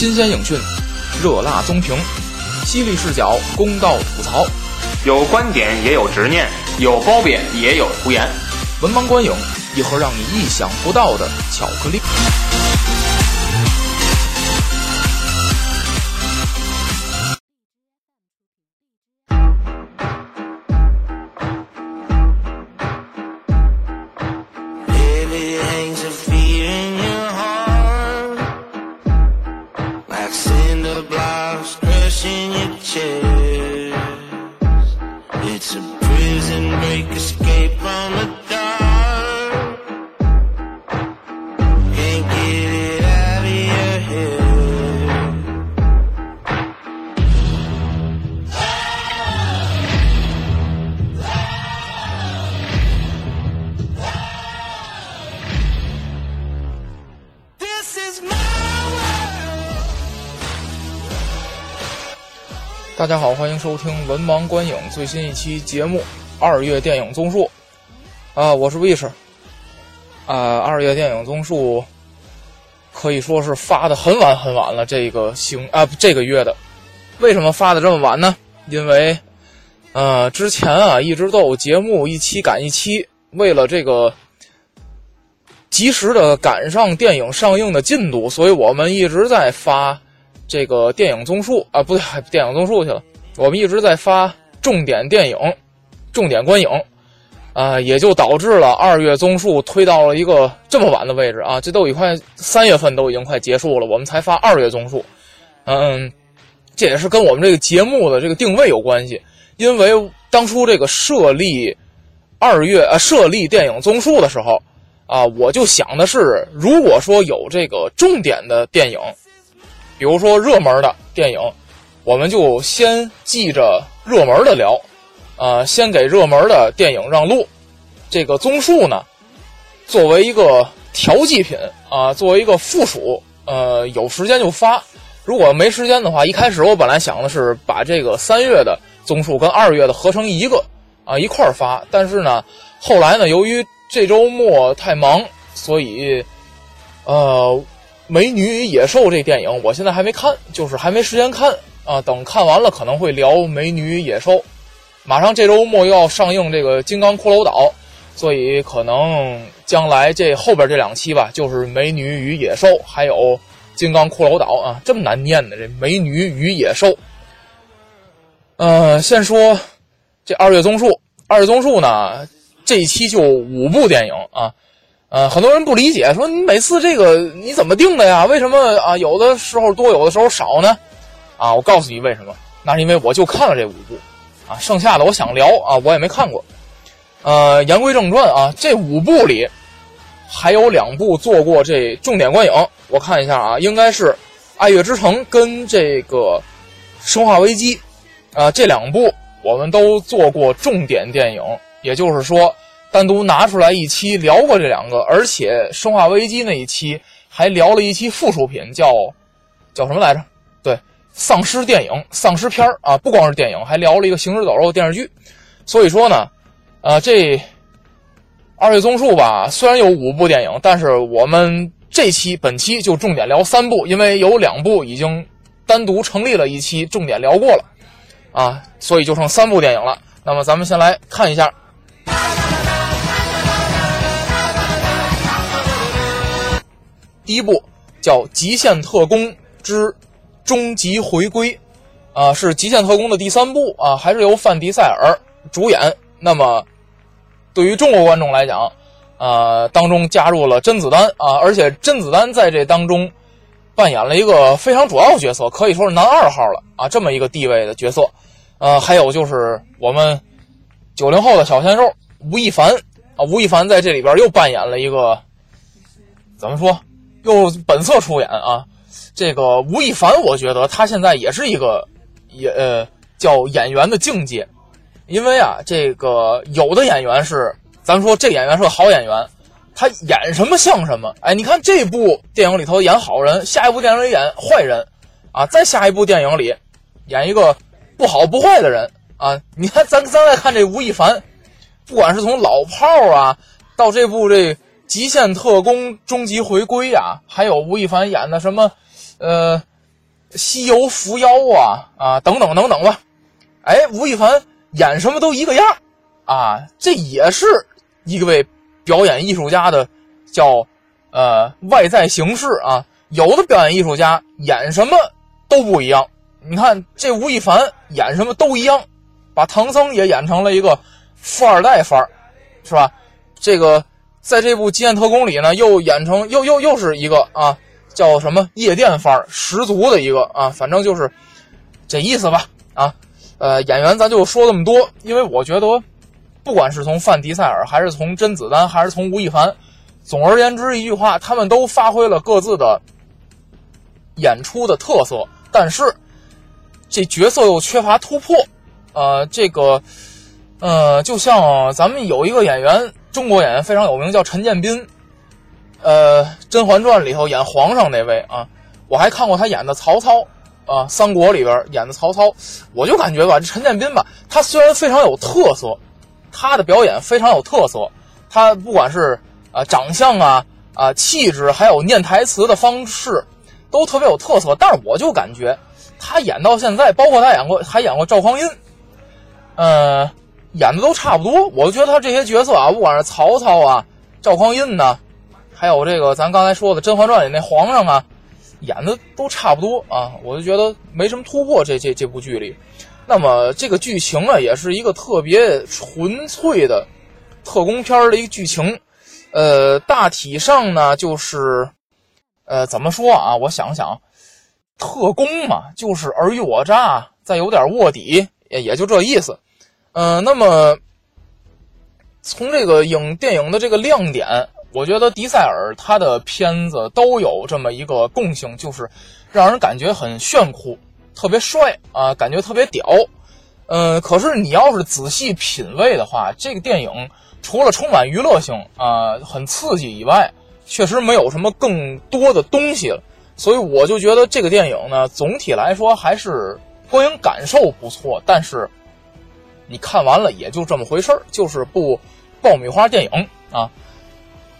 [0.00, 0.58] 新鲜影讯，
[1.22, 1.94] 热辣综评，
[2.64, 4.46] 犀利视角，公道吐槽，
[5.04, 8.26] 有观点也有执念，有褒贬也有胡言。
[8.80, 9.30] 文盲观影，
[9.76, 12.00] 一盒让你意想不到的巧克力。
[30.30, 33.29] Crocs in the blouse, crushing your chest.
[63.10, 65.98] 大家好，欢迎收听文盲观影最新一期节目
[66.38, 67.50] 《二月电影综述》
[68.40, 69.04] 啊，我是 wish
[70.26, 71.84] 啊，二月电影综述
[72.92, 76.54] 可以说是发的很晚很晚了，这个星啊这个月的，
[77.18, 78.36] 为什么发的这么晚呢？
[78.68, 79.18] 因为
[79.90, 84.14] 呃之前啊一直都有节目一期赶一期，为了这个
[85.68, 90.00] 及时的赶上电影上映的进度，所以我们一直在发。
[90.50, 93.00] 这个电影综述啊，不对， 电影综述去了。
[93.36, 95.36] 我们一直在发重点电影、
[96.12, 96.68] 重点观影，
[97.52, 101.60] 啊，也就导致了二月综述推到了一个这么晚的位置啊。
[101.60, 105.04] 这都已快三月份都已经快结束了，我们才发二月综述。
[105.66, 106.10] 嗯，
[106.74, 109.22] 这也是跟我们这个节目的这个定位有关系，
[109.56, 109.92] 因为
[110.30, 111.76] 当初这个设立
[112.40, 114.60] 二月啊设立电影综述的时候
[115.06, 118.98] 啊，我就想的是，如果说有这个重点的电影。
[120.00, 121.38] 比如说热门的电影，
[122.04, 124.80] 我们就先记着热门的聊，
[125.36, 127.46] 啊，先给热门的电影让路。
[128.08, 129.04] 这个综述呢，
[129.86, 131.58] 作为一个调剂品
[131.90, 134.82] 啊，作为一个附属，呃，有时间就发。
[135.22, 140.64] 如果没时间的话，一开始我本来想的是把这个三月的综述跟二月的合成一个
[141.04, 142.42] 啊一块儿发，但是呢，
[142.80, 145.22] 后来呢，由于这周末太忙，
[145.54, 146.24] 所以，
[147.04, 147.62] 呃。
[148.10, 151.54] 《美女与野兽》这电影，我现在还没看，就是还没时间看
[151.84, 152.02] 啊。
[152.02, 154.32] 等看完了，可能会聊《美女与野兽》。
[155.04, 157.52] 马上这周末又要上映这个《金刚骷髅岛》，
[158.16, 163.14] 所以可能将来这后边这两期吧，就是《美女与野兽》还有
[163.76, 166.88] 《金刚骷髅岛》啊，这么难念的这《美女与野兽》。
[168.56, 169.56] 呃，先说
[170.24, 172.28] 这二月综述，二月综述呢，
[172.64, 174.52] 这一期就五部电影啊。
[175.10, 178.26] 呃，很多人不理解，说你每次这个你怎么定的呀？
[178.26, 178.96] 为什么啊？
[178.96, 180.78] 有的时候多，有的时候少呢？
[181.36, 182.32] 啊，我告诉你为什么，
[182.62, 183.98] 那是因为我就看了这五部，
[184.48, 186.44] 啊，剩下的我想聊啊，我也没看过。
[187.22, 189.44] 呃，言归正传啊，这五部里
[190.28, 192.52] 还有两部做过这重点观影，
[192.86, 194.12] 我看一下啊，应该是
[194.58, 196.38] 《爱乐之城》跟这个
[197.02, 197.74] 《生化危机》
[198.40, 201.42] 啊，这两部我们都做过重点电影，
[201.82, 202.54] 也就是说。
[202.92, 208.92] 单独拿出来一期聊过这两个，而且《生化危机》那一期还聊了一期附属品，叫
[209.72, 210.20] 叫什么来着？
[210.60, 210.76] 对，
[211.12, 215.08] 丧尸电影、丧尸片啊，不光是电影，还聊了一个《行尸走肉》电视剧。
[215.64, 216.26] 所以说呢，
[216.80, 217.40] 呃，这
[218.56, 225.24] 二月综述吧，虽然有五部电影，但是我们这期本期就重点聊三部，因为有两部已经
[225.64, 227.64] 单独成立了一期重点聊过了
[228.32, 229.96] 啊，所以就剩三部电影了。
[230.24, 231.48] 那么咱们先来看一下。
[237.30, 237.62] 第一部
[238.00, 239.32] 叫《极限特工
[239.62, 239.94] 之
[240.42, 241.52] 终极回归》，
[242.12, 245.16] 啊，是《极限特工》的第三部啊，还是由范迪塞尔
[245.52, 245.78] 主演。
[246.18, 246.66] 那么，
[247.54, 248.72] 对于中国观众来讲，
[249.16, 253.08] 啊，当中加入了甄子丹啊，而且甄子丹在这当中
[253.76, 258.02] 扮演了一个非常主要的角色，可以说是男二号了啊，这么一个地位的角色。
[258.58, 260.20] 呃，还有就是我们
[260.96, 261.94] 九零后的小鲜肉
[262.28, 262.74] 吴亦凡
[263.14, 265.16] 啊，吴亦凡在这里边又扮演了一个
[266.36, 266.76] 怎么说？
[267.22, 268.64] 又本色出演啊，
[269.14, 271.86] 这个吴亦凡，我觉得他现在也是一个，
[272.28, 272.86] 也呃
[273.18, 274.48] 叫演员的境界，
[275.06, 279.26] 因为啊，这个有的演员是，咱说这演员是个好演员，
[279.74, 281.14] 他演什么像什么。
[281.20, 284.86] 哎，你看这部电影里头演好人，下一部电影里演坏人，
[285.32, 286.54] 啊，再下一部电影里
[287.06, 287.54] 演一个
[287.98, 289.38] 不好不坏的人啊。
[289.56, 291.22] 你看咱咱再看这吴亦凡，
[291.86, 293.36] 不管是从老炮儿啊，
[293.76, 294.56] 到这部这。
[294.90, 298.72] 极限特工终极回归呀，还有吴亦凡演的什么，
[299.18, 299.62] 呃，
[300.32, 302.98] 西游伏妖啊啊等等等等吧。
[303.62, 304.42] 哎，吴亦凡
[304.72, 305.64] 演什么都一个样
[306.24, 307.46] 啊，这也是
[308.02, 308.44] 一个位
[308.84, 309.86] 表演艺术家的
[310.32, 310.66] 叫
[311.12, 312.84] 呃外在形式啊。
[313.10, 314.96] 有的表演艺术家演什么
[315.48, 316.04] 都不一样。
[316.40, 318.82] 你看这吴亦凡演什么都一样，
[319.34, 320.76] 把唐僧也演成了一个
[321.14, 322.10] 富二代范儿，
[322.64, 322.92] 是吧？
[323.38, 323.84] 这个
[324.20, 327.56] 在这部《极限特工》里呢，又演成又又又是一个啊，
[327.94, 331.10] 叫什么夜店范儿十足的一个啊，反正就是
[331.88, 332.94] 这意思吧啊。
[333.38, 335.82] 呃，演员咱就说这么多，因为我觉得
[336.44, 339.54] 不管是从范迪塞尔，还是从甄子丹，还是从吴亦凡，
[340.04, 342.80] 总而言之一句话，他们都发挥了各自的
[344.16, 345.94] 演出的特色，但是。
[346.92, 348.34] 这角色又缺乏突破，
[348.94, 349.80] 呃，这个，
[350.58, 354.86] 呃，就像咱们有一个演员，中国演员非常有名，叫陈建斌，
[355.82, 358.46] 呃，《甄嬛传》里头演皇上那位啊，
[358.88, 360.22] 我还看过他演的曹操，
[360.66, 362.32] 啊，《三国》里边演的曹操，
[362.72, 365.76] 我就感觉吧，这陈建斌吧，他虽然非常有特色，
[366.30, 367.90] 他的表演非常有特色，
[368.28, 369.18] 他不管是
[369.52, 373.24] 啊长相啊啊气质，还有念台词的方式，
[373.70, 375.58] 都特别有特色，但是我就感觉。
[376.02, 378.48] 他演到现在，包括他演过，还演过赵匡胤，
[379.56, 380.10] 呃，
[380.52, 381.48] 演的都差不多。
[381.48, 383.84] 我觉得他这些角色啊，不管是曹操啊、
[384.20, 384.98] 赵匡胤呢，
[385.54, 388.04] 还有这个咱刚才说的《甄嬛传》里那皇上啊，
[388.60, 390.12] 演的都差不多啊。
[390.22, 391.64] 我就觉得没什么突破。
[391.64, 392.56] 这这这部剧里，
[393.06, 396.86] 那么这个剧情呢，也是一个特别纯粹的
[397.44, 398.80] 特工片的一个剧情。
[399.32, 401.70] 呃，大体上呢，就是，
[402.44, 403.36] 呃，怎么说啊？
[403.36, 404.00] 我想想。
[404.76, 409.38] 特工嘛，就是尔虞我诈，再有点卧底，也也就这意思。
[409.92, 410.78] 嗯，那么
[412.22, 418.88] 从这个影电影的这个亮点，我觉得迪塞尔他的片子都有这么一个共性，就是
[419.32, 420.78] 让人感觉很炫酷，
[421.14, 422.84] 特别帅啊，感觉特别屌。
[423.66, 427.10] 嗯，可是你要是仔细品味的话，这个电影
[427.42, 430.32] 除了充满娱乐性啊，很刺激以外，
[430.66, 433.02] 确实没有什么更多的东西了。
[433.36, 436.58] 所以我就觉得这个电影呢，总体来说还是
[436.90, 438.68] 观影感受不错，但是
[439.70, 441.98] 你看完了也就这么回事儿，就是部
[442.42, 443.70] 爆米花电影啊。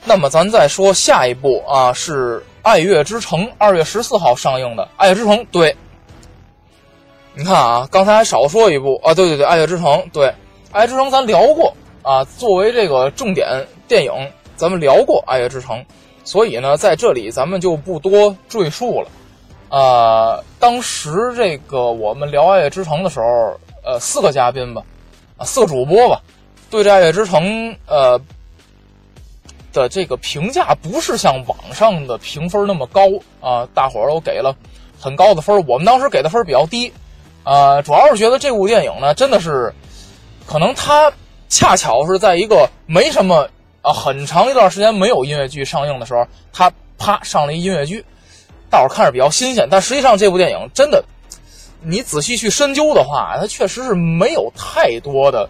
[0.04, 5.36] 那么咱再说下一部啊，是《爱乐之城》，二月十四号上映的《爱乐之城》。
[5.52, 5.76] 对，
[7.34, 10.26] 你看啊，刚才还少说一部啊，对对对，《爱乐之城》对，
[10.72, 14.12] 《爱乐之城》咱聊过啊，作为这个重点电影，
[14.56, 15.76] 咱们聊过《爱乐之城》。
[16.22, 19.08] 所以呢，在这里咱们就不多赘述了。
[19.68, 24.82] 呃，当时这个我们聊《爱乐之城》的时候，呃，四个嘉宾吧，
[25.40, 26.20] 啊，四个主播吧，
[26.70, 27.42] 对这《爱乐之城》
[27.87, 28.20] 呃
[29.72, 33.00] 的这个评价不是像网上的评分那么高
[33.40, 34.54] 啊，大伙儿都给了
[35.00, 36.92] 很高的分，我们当时给的分比较低，
[37.42, 39.72] 啊，主要是觉得这部电影呢，真的是
[40.46, 41.10] 可能它
[41.48, 43.48] 恰巧是在一个没什么。
[43.82, 48.04] 啊，很长一段时间没有音乐剧上映的时候，他啪上了一音乐剧，
[48.69, 49.66] 大伙儿看着比较新鲜。
[49.70, 51.02] 但实际上，这部电影真的，
[51.82, 55.49] 你仔细去深究的话，它确实是没有太多的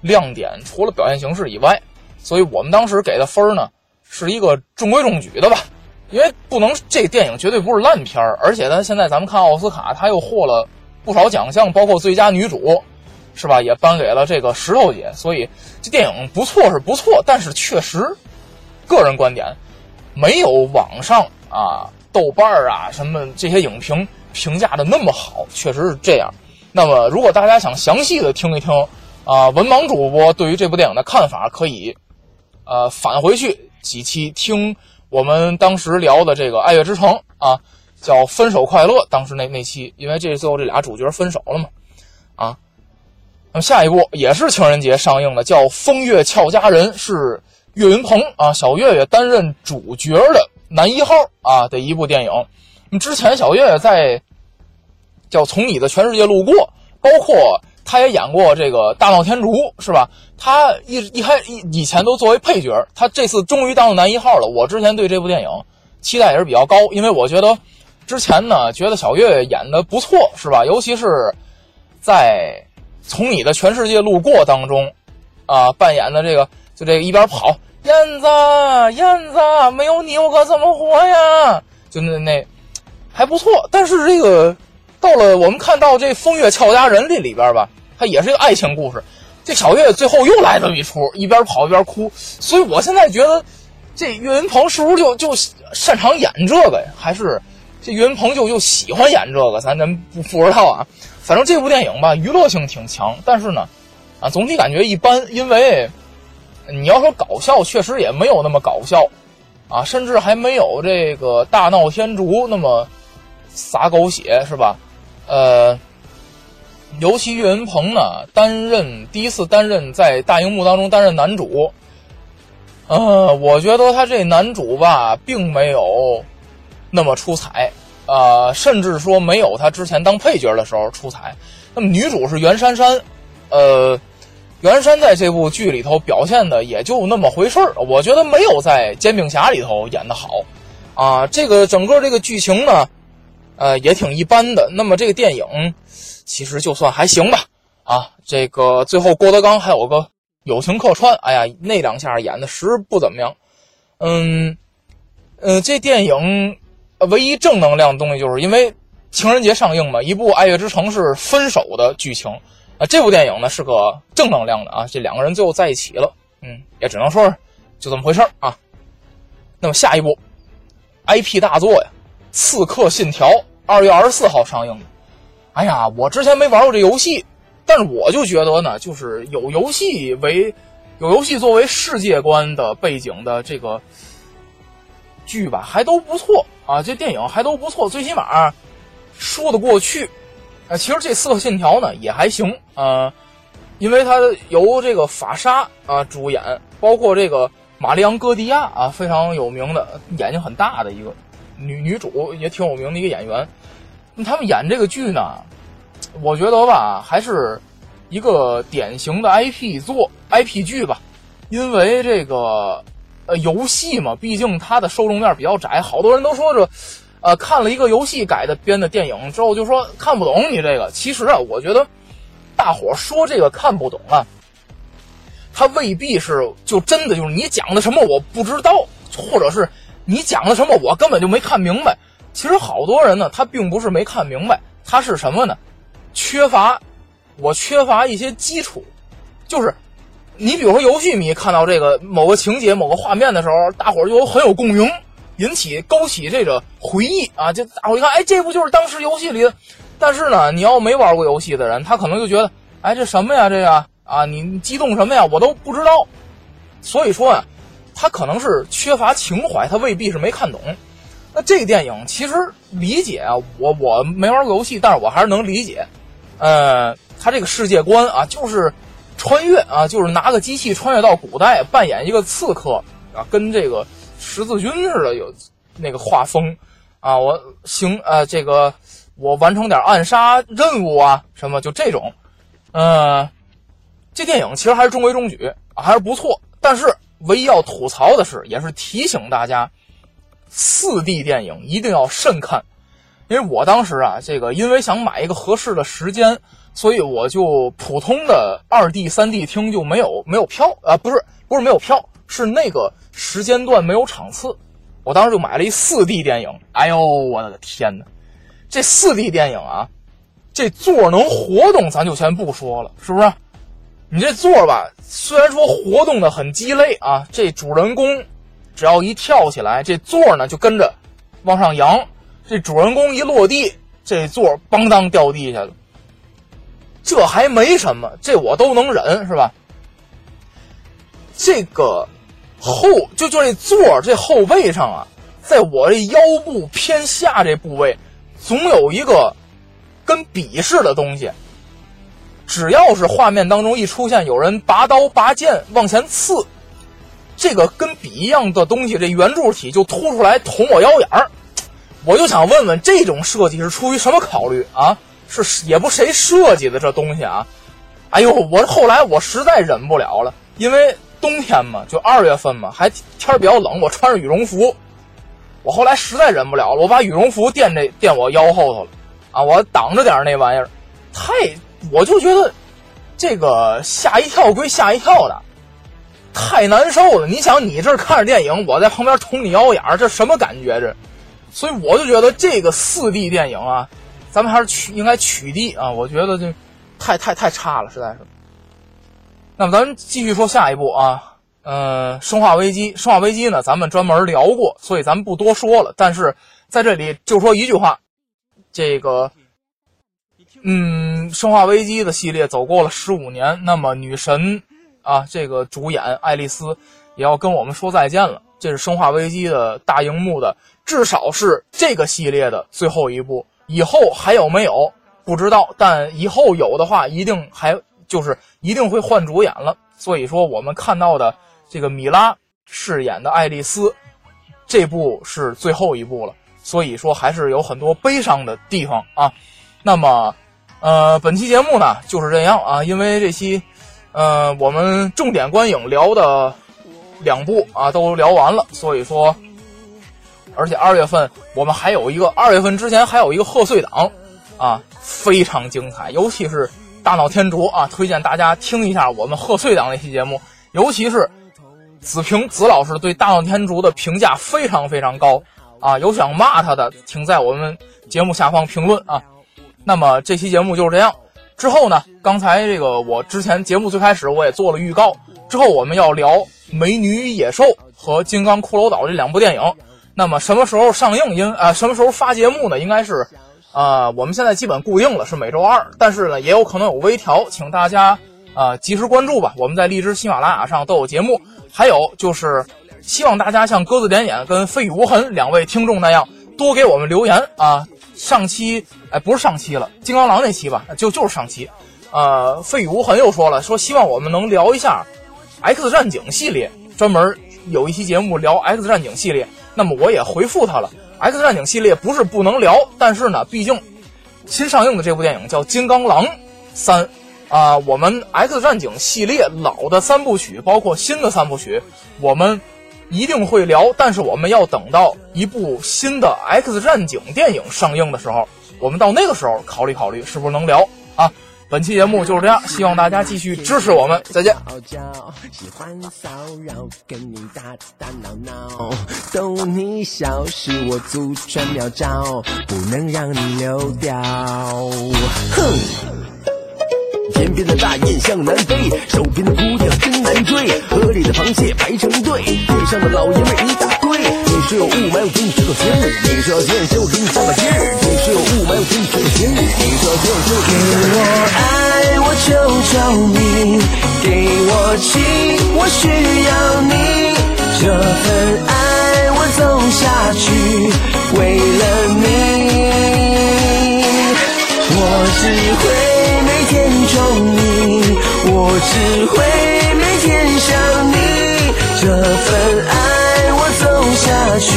[0.00, 1.80] 亮点，除了表现形式以外。
[2.18, 3.68] 所以我们当时给的分呢，
[4.04, 5.64] 是一个中规中矩的吧。
[6.10, 10.68] 因为不能，这电影绝对不是烂片，而且呢，现在咱们看奥斯卡，他又获了
[11.04, 12.82] 不少奖项，包括最佳女主。
[13.32, 13.62] 是吧？
[13.62, 15.48] 也颁给了这个石头姐，所以
[15.80, 18.04] 这电影不错是不错，但是确实，
[18.88, 19.46] 个人观点
[20.14, 26.32] 没有网上啊、豆瓣啊什么这些影评评价的那么好，确实是这样。
[26.72, 28.70] 那么，如果大家想详细的听一听
[29.24, 31.96] 啊，文盲主播对于这部电影的看法，可以
[32.64, 34.76] 呃返回去几期听
[35.08, 37.08] 我们当时聊的这个《爱乐之城》
[37.38, 37.60] 啊，
[38.00, 41.68] 叫《分手快乐》，当时那那期，因为这最后这俩主角分手了嘛，
[42.36, 42.56] 啊。
[43.52, 47.42] 那么下一部也是情人节上映的，叫《风月俏佳人》，是
[47.74, 52.30] 岳云鹏啊，小岳岳担任主角的男一号啊的一部电影。
[52.90, 54.20] 那么之前小岳岳在
[55.28, 56.54] 叫《从你的全世界路过》，
[57.00, 60.08] 包括他也演过这个《大闹天竺》，是吧？
[60.36, 64.46] 他一一开以以前都作为配角，他这次终于当了男一号了。
[64.46, 65.48] 我之前对这部电影
[66.00, 67.56] 期待也是比较高，因为我觉得
[68.06, 70.64] 之前呢，觉得小岳岳演的不错，是吧？
[70.64, 71.06] 尤其是
[72.00, 72.62] 在。
[73.02, 74.92] 从你的全世界路过当中，
[75.46, 78.26] 啊，扮演的这个就这个一边跑，燕子
[78.92, 79.40] 燕子，
[79.74, 81.60] 没有你我可怎么活呀？
[81.88, 82.46] 就那那
[83.20, 84.56] 还不错，但是这个
[84.98, 89.04] 到了我们看到这《风月俏佳人》这里边吧，它也是一个爱情故事。
[89.44, 93.44] 这小岳最后又来这么一出，一边跑一边哭，所以我现在觉得
[93.94, 95.34] 这岳云鹏是不是就就
[95.74, 96.94] 擅长演这个呀？
[96.96, 97.38] 还是
[97.82, 100.86] 这岳云鹏就就喜欢演这个，咱咱不不知道啊。
[101.20, 103.68] 反正这部电影吧，娱乐性挺强，但是呢，
[104.20, 105.26] 啊，总体感觉一般。
[105.30, 105.90] 因为
[106.72, 109.04] 你要说搞笑，确实也没有那么搞笑，
[109.68, 112.88] 啊，甚至还没有这个大闹天竺那么
[113.52, 114.76] 撒狗血，是吧？
[115.26, 115.78] 呃，
[116.98, 121.72] 尤其岳云鹏呢，担任第一次担任在大荧幕当中担任男主，
[122.88, 126.24] 呃，我觉得他这男主吧，并没有
[126.90, 127.70] 那么出彩。
[128.06, 131.36] 呃，甚至说没有他之前当配角的时候出彩。
[131.76, 133.00] 那么女主是袁姗姗，
[133.50, 134.00] 呃，
[134.62, 140.28] 袁姗在这部剧里头表现的也就那么回事儿，我觉得没有在《煎饼侠》里头演的好。
[140.94, 142.84] 啊，这个整个这个剧情呢，
[143.60, 144.68] 呃，也挺一般的。
[144.74, 145.44] 那么这个电影
[146.24, 147.44] 其实就算还行吧。
[147.84, 150.04] 啊，这个最后郭德纲还有个
[150.44, 153.36] 友情客串，哎呀，那两下演的实不怎么样。
[153.98, 154.56] 嗯，
[155.40, 156.56] 呃，这电影。
[157.08, 158.70] 唯一正能量的东西就是因为
[159.10, 162.30] 情人节上映嘛，一部《爱乐之城》是分手的剧情
[162.76, 162.84] 啊。
[162.86, 166.12] 这部电影呢是个正能量的啊，这两个人最后在一起了，
[166.42, 167.34] 嗯，也只能说是
[167.78, 168.54] 就这么回事啊。
[169.58, 170.14] 那么下一部
[171.06, 171.88] IP 大作呀，
[172.32, 173.26] 《刺客信条》
[173.70, 174.84] 二月二十四号上映的。
[175.52, 177.24] 哎呀，我之前没玩过这游戏，
[177.64, 180.52] 但是我就觉得呢，就是有游戏为
[180.98, 183.80] 有游戏作为世界观的背景的这个
[185.24, 186.44] 剧吧，还都不错。
[186.66, 188.52] 啊，这电影还都不错，最起码
[189.16, 190.10] 说得过去。
[190.68, 193.12] 啊，其实这《四个信条》呢也还行啊，
[193.78, 194.16] 因为它
[194.48, 196.42] 由这个法沙啊主演，
[196.80, 197.48] 包括这个
[197.78, 201.14] 玛丽昂·戈迪亚啊非常有名的，眼睛很大的一个
[201.60, 203.46] 女女主，也挺有名的一个演员。
[204.24, 205.20] 他们演这个剧呢，
[206.22, 207.60] 我觉得吧，还是
[208.08, 211.00] 一个典型的 IP 作 IP 剧吧，
[211.48, 212.82] 因为这个。
[213.26, 216.68] 呃，游戏嘛，毕竟它的受众面比较窄，好多人都说这，
[217.20, 220.90] 呃，看了一个游戏改的编的电影之后，就说看不懂你这个。
[220.92, 221.86] 其实啊，我觉得
[222.56, 224.26] 大伙说这个看不懂啊，
[225.54, 228.84] 他未必是就真的就是你讲的什么我不知道，
[229.16, 229.68] 或者是
[230.10, 231.96] 你讲的什么我根本就没看明白。
[232.32, 235.56] 其实好多人呢，他并不是没看明白，他是什么呢？
[236.12, 236.80] 缺乏，
[237.36, 238.84] 我缺乏一些基础，
[239.46, 239.72] 就是。
[240.36, 244.90] 你比如说，游戏迷看到这个某个情节、某个画面的时候，大伙儿就很有共鸣，
[245.36, 247.52] 引起勾起这个回忆啊！
[247.52, 249.52] 就大伙一看，哎，这不就是当时游戏里的？
[249.98, 252.50] 但是呢，你要没玩过游戏的人，他可能就觉得，
[252.80, 253.50] 哎，这什么呀？
[253.50, 255.26] 这个啊，你激动什么呀？
[255.30, 256.06] 我都不知道。
[256.80, 257.44] 所以说啊，
[258.00, 260.58] 他可能是缺乏情怀，他未必是没看懂。
[261.34, 262.34] 那这个电影其实
[262.70, 265.86] 理解啊，我我没玩过游戏，但是我还是能理解。
[266.38, 268.72] 呃，他这个世界观啊，就是。
[269.22, 273.86] 穿越啊，就是拿个机器穿越到古代，扮演一个刺客啊，跟这个
[274.18, 275.30] 十字军似的，有
[275.76, 276.56] 那个画风
[277.00, 277.18] 啊。
[277.18, 278.72] 我行啊，这个
[279.16, 282.10] 我完成点暗杀任务啊，什么就这种。
[282.72, 283.28] 嗯，
[284.14, 286.40] 这电影其实还是中规中矩，还是不错。
[286.58, 286.86] 但是
[287.20, 289.70] 唯一要吐槽的是，也是提醒大家，
[290.48, 292.64] 四 D 电影一定要慎看，
[293.28, 296.38] 因为我当时啊，这个因为想买一个合适的时间。
[296.72, 304.56] 所以我就普通的二 D、三 D 厅就没有没有票啊，不是不是没有票，是那个时间段没有场次。
[305.02, 308.04] 我当时就买了一四 D 电影，哎呦我的天哪！
[308.68, 309.88] 这四 D 电影啊，
[310.52, 313.32] 这座能活动，咱就先不说了，是不是？
[314.12, 318.24] 你这座吧，虽然说活动的很鸡肋啊，这主人公
[318.74, 320.92] 只要一跳起来，这座呢就跟着
[321.44, 321.96] 往上扬；
[322.44, 323.72] 这主人公一落地，
[324.04, 325.70] 这座邦当掉地下了。
[327.04, 329.52] 这还没什么，这我都能忍，是吧？
[331.36, 332.08] 这个
[332.58, 335.06] 后就就这座这后背上啊，
[335.40, 337.96] 在我这腰部偏下这部位，
[338.40, 339.36] 总有一个
[340.04, 341.30] 跟笔似的东西。
[342.50, 346.34] 只要是画面当中一出现有人拔刀拔剑往前刺，
[347.36, 351.30] 这个跟笔一样的东西，这圆柱体就凸出来捅我腰眼儿。
[352.04, 354.98] 我就想问问，这种设计是出于什么考虑啊？
[355.28, 357.46] 是也不谁设计的这东西啊，
[358.10, 364.74] 哎呦，我后来我实在忍不了了，因为冬天嘛，就二月份嘛，还天比较冷，我穿着羽绒服，
[365.62, 368.90] 我后来实在忍不了了，我把羽绒服垫这垫我腰后头了，
[369.30, 370.68] 啊，我挡着点那玩意儿，
[371.12, 371.32] 太，
[371.90, 372.52] 我就觉得
[373.16, 375.42] 这个吓一跳归吓一跳的，
[376.32, 377.26] 太难受了。
[377.26, 380.94] 你想，你这看着电影，我在旁边捅你腰眼儿，这什么感觉这？
[381.52, 383.88] 所以我就觉得这个四 D 电影啊。
[384.32, 385.90] 咱们还是取应该取缔啊！
[385.90, 386.54] 我觉得这
[387.00, 388.18] 太太太差了，实在是。
[389.56, 391.34] 那么咱们继续说下一步啊，
[391.64, 395.94] 呃，生化危机，生化危机呢，咱们专门聊过，所以咱们不多说了。
[395.96, 396.36] 但是
[396.68, 397.98] 在这里就说一句话，
[398.72, 399.32] 这个，
[400.62, 404.62] 嗯，《生化危机》的系列走过了十五年，那么女神
[405.02, 406.76] 啊，这个主演爱丽丝
[407.16, 408.42] 也要跟我们说再见了。
[408.58, 413.46] 这是《生化危机》的大荧幕的，至少是这个系列的最后一部。
[413.66, 414.92] 以后还有没有
[415.24, 419.74] 不知道，但以后有的话，一定还就是一定会换主演了。
[419.96, 421.34] 所以说，我们看到的
[421.70, 422.36] 这个米拉
[422.66, 423.94] 饰演的爱丽丝，
[424.66, 426.34] 这部是最后一部了。
[426.62, 429.32] 所以说，还是有很多悲伤的地方啊。
[429.82, 430.34] 那么，
[430.80, 433.62] 呃，本期节目呢就是这样啊，因为这期，
[434.12, 436.54] 呃，我们重点观影聊的
[437.20, 439.36] 两部啊都聊完了，所以说，
[440.56, 444.10] 而且二月份我们还有一个二月份之前还有一个贺岁档
[444.56, 446.70] 啊，非常精彩，尤其是
[447.02, 450.40] 大闹天竺啊，推荐大家听一下我们贺岁档那期节目，
[450.72, 451.30] 尤其是
[452.00, 455.42] 子平子老师对大闹天竺的评价非常非常高。
[455.78, 457.76] 啊，有想骂他的，请在我们
[458.08, 459.22] 节目下方评论啊。
[459.84, 461.14] 那么这期节目就是这样。
[461.56, 465.12] 之后呢，刚才这个我之前节目最开始我也做了预告。
[465.48, 466.38] 之后我们要聊
[466.70, 469.60] 《美女与野兽》和《金刚骷髅岛》这两部电影。
[470.14, 471.34] 那么什么时候上映？
[471.34, 472.78] 应啊，什么时候发节目呢？
[472.78, 473.26] 应该是，
[473.72, 478.18] 呃，我们现在基本固定了是每周二，但是呢，也有可能有微调，请大家
[478.54, 479.54] 啊及时关注吧。
[479.56, 481.40] 我们在荔枝、喜马拉雅上都有节目。
[481.72, 482.64] 还有就是。
[483.02, 487.86] 希望大家像鸽子点眼跟飞羽无痕两位听众那样多给我们留言啊！
[488.20, 491.70] 上期哎不是上期了，金刚狼那期吧，就就是上期。
[492.10, 495.06] 呃，飞宇无痕又说了，说希望我们能聊一下
[495.62, 497.38] X 战警系列，专门
[497.70, 499.48] 有一期节目聊 X 战警系列。
[499.74, 503.80] 那么我也回复他了，X 战警系列不是不能聊，但是呢，毕竟
[504.44, 506.26] 新上映的这部电影叫《金刚狼
[506.74, 507.04] 三》
[507.48, 511.82] 啊，我们 X 战警系列老的三部曲，包括新的三部曲，
[512.20, 512.60] 我们。
[513.10, 521.30] 一定会聊，但是我们要等到一部新的《X 战警》电影上映的时候，我们到那个时候考虑考虑是不是能聊啊。
[521.68, 524.56] 本期节目就是这样，希望大家继续支持我们，再见。
[525.52, 526.28] 喜欢骚
[526.66, 527.62] 扰，跟你打
[527.96, 528.90] 打闹闹，
[529.32, 534.20] 逗你笑是我祖传妙招，不能让你溜掉。
[535.52, 536.19] 哼。
[537.60, 538.74] 边的大雁向南飞，
[539.08, 540.66] 手边的姑娘真难追。
[540.88, 544.18] 河里的螃蟹排成队，地上的老爷们一大堆。
[544.18, 545.92] 你说有雾霾，我给你吹口信儿。
[546.24, 547.76] 你说要健身，我给你加把劲儿。
[548.00, 549.52] 你说有雾霾，我给你吹口信儿。
[549.60, 550.72] 你说要健身，我给
[551.12, 551.20] 我
[551.60, 552.48] 爱，我求
[552.88, 552.96] 求
[553.28, 553.36] 你，
[554.24, 554.26] 给
[554.64, 555.20] 我情，
[555.76, 556.08] 我需
[556.48, 556.50] 要
[556.88, 556.92] 你。
[557.78, 558.24] 这份
[558.68, 558.72] 爱，
[559.36, 560.00] 我走下
[560.32, 560.48] 去，
[561.38, 561.40] 为
[561.78, 561.82] 了
[562.16, 562.24] 你，
[564.96, 564.98] 我
[565.36, 565.44] 只
[565.76, 565.99] 会。
[568.90, 568.94] 只
[569.26, 569.34] 会
[569.94, 570.68] 每天想
[571.10, 571.14] 你。
[572.00, 572.48] 这份
[572.88, 572.92] 爱
[573.52, 573.82] 我走
[574.22, 574.24] 下
[574.58, 574.68] 去，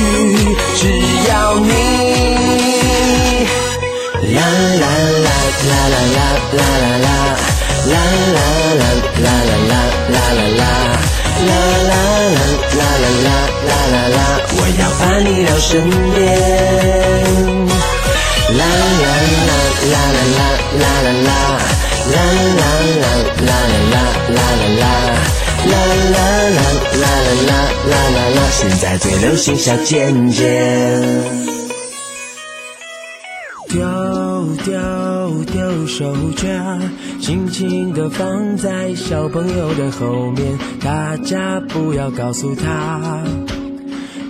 [0.75, 0.81] 只
[1.29, 1.67] 要你。
[4.35, 4.37] 啦
[4.81, 4.85] 啦
[5.25, 5.29] 啦
[5.69, 6.19] 啦啦啦
[6.53, 6.61] 啦
[6.99, 7.95] 啦啦，啦
[8.33, 8.39] 啦
[8.79, 8.85] 啦
[9.19, 9.73] 啦啦啦
[10.09, 10.71] 啦啦啦，
[11.43, 11.51] 啦
[11.89, 11.93] 啦
[12.33, 12.81] 啦啦
[13.23, 13.27] 啦
[13.67, 14.17] 啦啦啦，
[14.55, 15.69] 我要把你到身
[16.13, 16.92] 边。
[28.65, 31.21] 现在最流行小尖尖。
[33.67, 33.81] 丢
[34.63, 36.79] 丢丢手绢，
[37.19, 43.21] 轻轻地放在小朋友的后面，大家不要告诉他。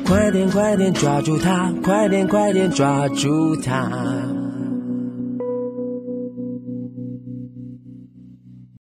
[0.04, 3.88] 快点快点抓住他，快点快点抓住他。